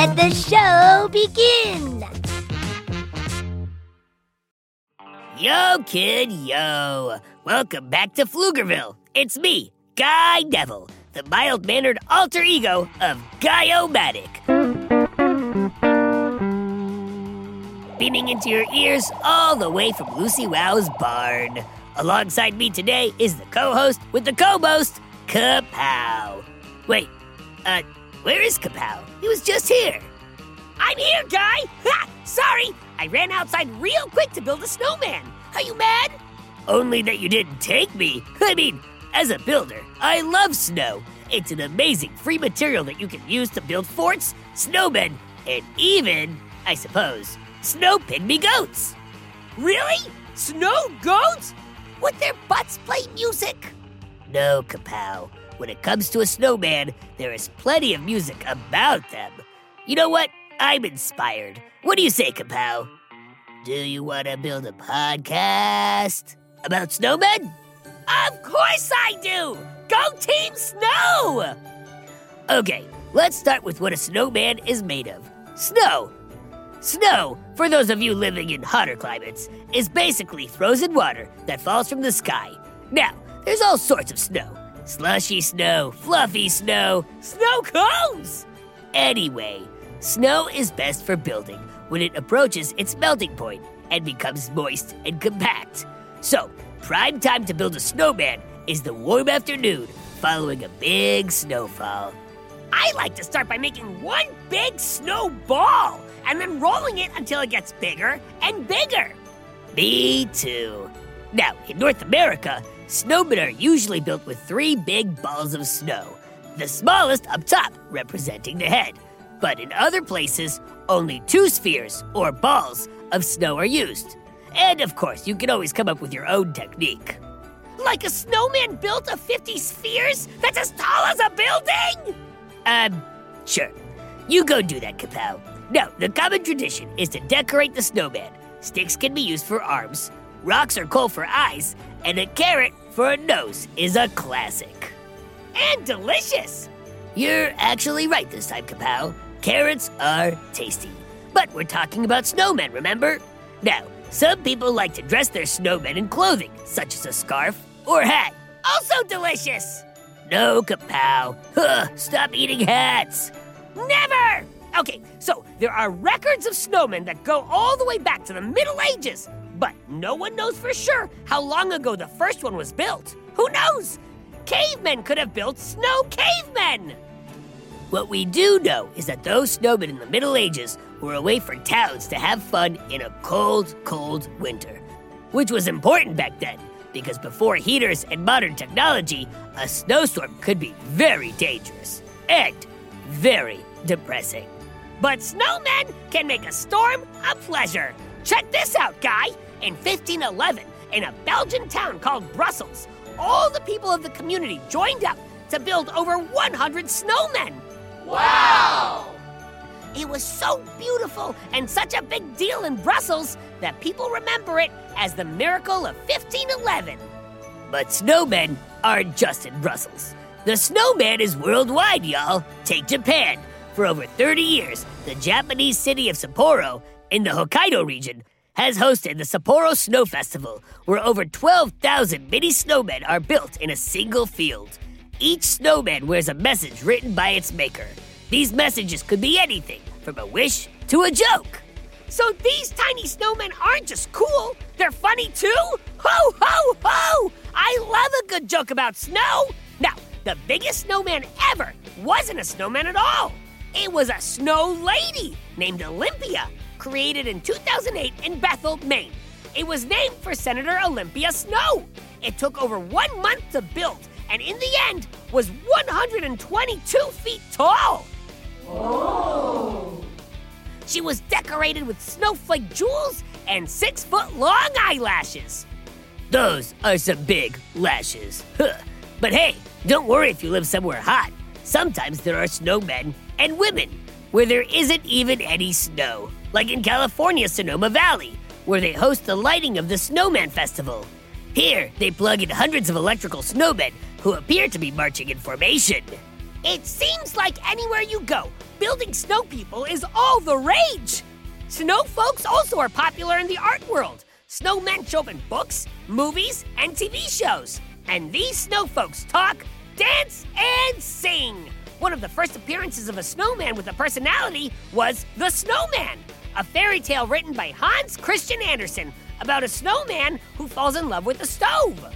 [0.00, 2.02] Let the show begin.
[5.38, 7.18] Yo, kid, yo!
[7.44, 8.96] Welcome back to Pflugerville.
[9.12, 14.30] It's me, Guy Neville, the mild mannered alter ego of Guy-O-Matic.
[17.98, 21.62] Beaming into your ears all the way from Lucy Wow's barn.
[21.96, 26.42] Alongside me today is the co host with the co host, Kapow.
[26.86, 27.10] Wait,
[27.66, 27.82] uh,
[28.22, 29.02] where is Kapow?
[29.20, 30.00] He was just here.
[30.78, 31.58] I'm here, Guy!
[31.84, 32.08] Ha!
[32.24, 35.24] Sorry, I ran outside real quick to build a snowman.
[35.54, 36.12] Are you mad?
[36.68, 38.22] Only that you didn't take me.
[38.40, 38.80] I mean,
[39.14, 41.02] as a builder, I love snow.
[41.30, 45.12] It's an amazing free material that you can use to build forts, snowmen,
[45.46, 46.36] and even,
[46.66, 48.94] I suppose, snow pygmy goats.
[49.56, 50.10] Really?
[50.34, 51.54] Snow goats?
[52.00, 53.72] Would their butts play music?
[54.32, 55.30] No, Kapow.
[55.60, 59.30] When it comes to a snowman, there is plenty of music about them.
[59.86, 60.30] You know what?
[60.58, 61.60] I'm inspired.
[61.82, 62.88] What do you say, Kapow?
[63.66, 67.52] Do you want to build a podcast about snowmen?
[68.26, 69.58] Of course I do!
[69.90, 71.54] Go Team Snow!
[72.48, 75.22] Okay, let's start with what a snowman is made of
[75.56, 76.10] snow.
[76.80, 81.90] Snow, for those of you living in hotter climates, is basically frozen water that falls
[81.90, 82.50] from the sky.
[82.90, 83.12] Now,
[83.44, 84.56] there's all sorts of snow
[84.90, 88.44] slushy snow, fluffy snow, snow cones!
[88.92, 89.62] Anyway,
[90.00, 91.58] snow is best for building
[91.90, 95.86] when it approaches its melting point and becomes moist and compact.
[96.22, 96.50] So,
[96.82, 99.86] prime time to build a snowman is the warm afternoon
[100.20, 102.12] following a big snowfall.
[102.72, 107.50] I like to start by making one big snowball and then rolling it until it
[107.50, 109.12] gets bigger and bigger.
[109.76, 110.90] Me too.
[111.32, 116.16] Now, in North America, snowmen are usually built with three big balls of snow,
[116.56, 118.98] the smallest up top representing the head.
[119.40, 124.16] But in other places, only two spheres or balls of snow are used.
[124.56, 127.16] And of course, you can always come up with your own technique.
[127.78, 132.16] Like a snowman built of 50 spheres that's as tall as a building?
[132.66, 133.02] Um,
[133.46, 133.70] sure.
[134.26, 135.40] You go do that, Kapow.
[135.70, 138.32] No, the common tradition is to decorate the snowman.
[138.60, 140.10] Sticks can be used for arms,
[140.42, 144.92] rocks or coal for eyes, and a carrot for a nose is a classic.
[145.54, 146.68] And delicious!
[147.14, 149.14] You're actually right this time, Kapow.
[149.42, 150.90] Carrots are tasty.
[151.32, 153.18] But we're talking about snowmen, remember?
[153.62, 158.02] Now, some people like to dress their snowmen in clothing, such as a scarf or
[158.02, 158.34] hat.
[158.64, 159.82] Also delicious!
[160.30, 161.36] No, Kapow.
[161.54, 163.32] Huh, stop eating hats.
[163.74, 164.46] Never!
[164.78, 168.40] Okay, so there are records of snowmen that go all the way back to the
[168.40, 169.28] Middle Ages,
[169.60, 173.14] but no one knows for sure how long ago the first one was built.
[173.34, 173.98] Who knows?
[174.46, 176.96] Cavemen could have built snow cavemen!
[177.90, 181.38] What we do know is that those snowmen in the Middle Ages were a way
[181.38, 184.80] for towns to have fun in a cold, cold winter.
[185.32, 186.58] Which was important back then,
[186.92, 192.54] because before heaters and modern technology, a snowstorm could be very dangerous and
[193.08, 194.48] very depressing.
[195.00, 197.94] But snowmen can make a storm a pleasure.
[198.24, 199.28] Check this out, guy.
[199.62, 202.88] In 1511, in a Belgian town called Brussels,
[203.18, 205.18] all the people of the community joined up
[205.50, 207.52] to build over 100 snowmen.
[208.06, 209.14] Wow!
[209.94, 214.70] It was so beautiful and such a big deal in Brussels that people remember it
[214.96, 216.98] as the miracle of 1511.
[217.70, 220.14] But snowmen aren't just in Brussels.
[220.46, 222.44] The snowman is worldwide, y'all.
[222.64, 223.38] Take Japan.
[223.74, 226.80] For over 30 years, the Japanese city of Sapporo,
[227.10, 228.22] in the Hokkaido region,
[228.54, 233.76] has hosted the Sapporo Snow Festival, where over 12,000 mini snowmen are built in a
[233.76, 234.78] single field.
[235.18, 237.86] Each snowman wears a message written by its maker.
[238.30, 241.62] These messages could be anything, from a wish to a joke.
[242.08, 245.62] So these tiny snowmen aren't just cool, they're funny too?
[245.98, 247.32] Ho, ho, ho!
[247.54, 249.46] I love a good joke about snow!
[249.78, 249.94] Now,
[250.24, 251.72] the biggest snowman ever
[252.02, 253.32] wasn't a snowman at all.
[253.74, 256.48] It was a snow lady named Olympia,
[256.80, 259.12] created in 2008 in Bethel, Maine.
[259.54, 261.84] It was named for Senator Olympia Snowe.
[262.22, 268.06] It took over one month to build, and in the end, was 122 feet tall.
[268.66, 270.02] Oh.
[270.86, 275.66] She was decorated with snowflake jewels and six foot long eyelashes.
[276.30, 278.42] Those are some big lashes.
[278.56, 278.74] Huh.
[279.20, 279.56] But hey,
[279.86, 281.30] don't worry if you live somewhere hot.
[281.64, 283.90] Sometimes there are snowmen and women
[284.30, 289.36] where there isn't even any snow, like in California's Sonoma Valley, where they host the
[289.36, 291.06] lighting of the Snowman Festival.
[291.54, 293.92] Here, they plug in hundreds of electrical snowmen
[294.22, 296.04] who appear to be marching in formation.
[296.64, 301.22] It seems like anywhere you go, building snow people is all the rage.
[301.68, 304.24] Snow folks also are popular in the art world.
[304.48, 307.80] Snowmen show up in books, movies, and TV shows.
[308.08, 309.64] And these snow folks talk,
[309.96, 311.70] dance, and sing.
[312.00, 316.18] One of the first appearances of a snowman with a personality was The Snowman,
[316.56, 321.26] a fairy tale written by Hans Christian Andersen about a snowman who falls in love
[321.26, 322.14] with a stove.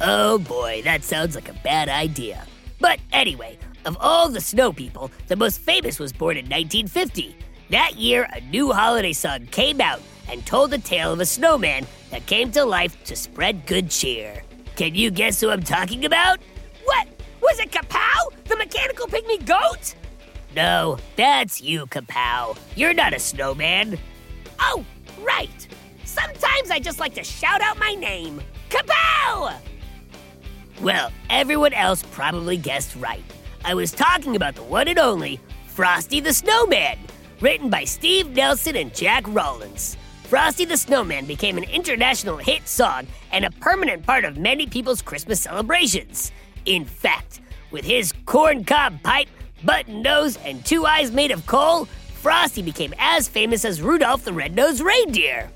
[0.00, 2.46] Oh boy, that sounds like a bad idea.
[2.80, 7.36] But anyway, of all the snow people, the most famous was born in 1950.
[7.70, 11.86] That year, a new holiday song came out and told the tale of a snowman
[12.10, 14.42] that came to life to spread good cheer.
[14.76, 16.38] Can you guess who I'm talking about?
[16.84, 17.08] What?
[17.40, 19.94] Was it Kapow, the mechanical pygmy goat?
[20.54, 22.58] No, that's you, Kapow.
[22.76, 23.98] You're not a snowman.
[24.58, 24.84] Oh,
[25.20, 25.66] right.
[26.04, 29.54] Sometimes I just like to shout out my name Kapow!
[30.80, 33.24] Well, everyone else probably guessed right.
[33.64, 36.98] I was talking about the one and only Frosty the Snowman,
[37.40, 39.96] written by Steve Nelson and Jack Rollins.
[40.24, 45.02] Frosty the Snowman became an international hit song and a permanent part of many people's
[45.02, 46.32] Christmas celebrations.
[46.64, 47.40] In fact,
[47.70, 49.28] with his corncob pipe,
[49.64, 54.32] button nose, and two eyes made of coal, Frosty became as famous as Rudolph the
[54.32, 55.50] Red-Nosed Reindeer.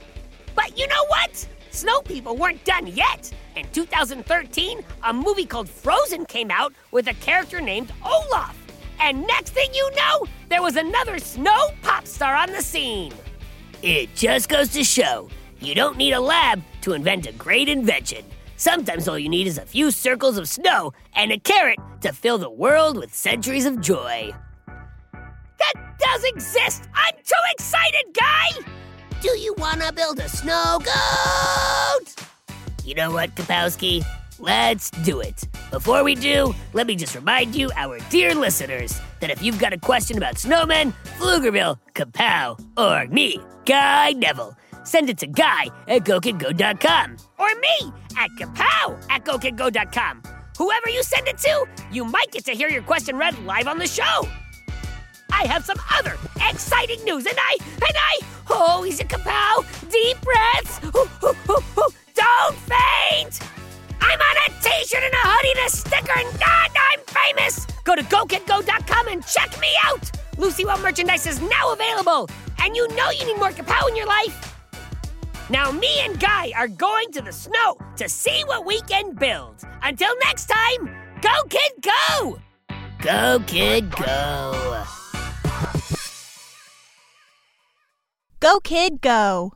[0.54, 1.46] But you know what?
[1.70, 3.32] Snow People weren't done yet.
[3.54, 8.56] In 2013, a movie called Frozen came out with a character named Olaf.
[9.00, 13.12] And next thing you know, there was another snow pop star on the scene.
[13.82, 15.28] It just goes to show
[15.60, 18.24] you don't need a lab to invent a great invention.
[18.56, 22.38] Sometimes all you need is a few circles of snow and a carrot to fill
[22.38, 24.32] the world with centuries of joy.
[24.66, 26.84] That does exist!
[26.94, 28.48] I'm too excited, guy!
[29.20, 32.14] Do you wanna build a snow goat?
[32.82, 34.04] You know what, Kapowski?
[34.38, 35.48] Let's do it.
[35.70, 39.72] Before we do, let me just remind you, our dear listeners, that if you've got
[39.72, 46.04] a question about snowmen, Pflugerville, Kapow, or me, Guy Neville, send it to Guy at
[46.04, 50.22] GoKidGo.com or me at Kapow at GoKidGo.com.
[50.58, 53.78] Whoever you send it to, you might get to hear your question read live on
[53.78, 54.26] the show.
[55.30, 56.16] I have some other
[56.48, 61.88] exciting news, and I, and I, oh, he's a kapow, deep breaths, ooh, ooh, ooh,
[62.14, 63.40] don't faint.
[64.00, 67.66] I'm on a t-shirt and a hoodie and a sticker, and God, I'm famous.
[67.84, 70.10] Go to GoKidGo.com and check me out.
[70.38, 72.30] Lucy Wow merchandise is now available,
[72.60, 74.55] and you know you need more kapow in your life.
[75.48, 79.62] Now, me and Guy are going to the snow to see what we can build.
[79.82, 82.40] Until next time, go kid go!
[83.00, 84.84] Go kid go!
[88.38, 89.54] Go, kid, go!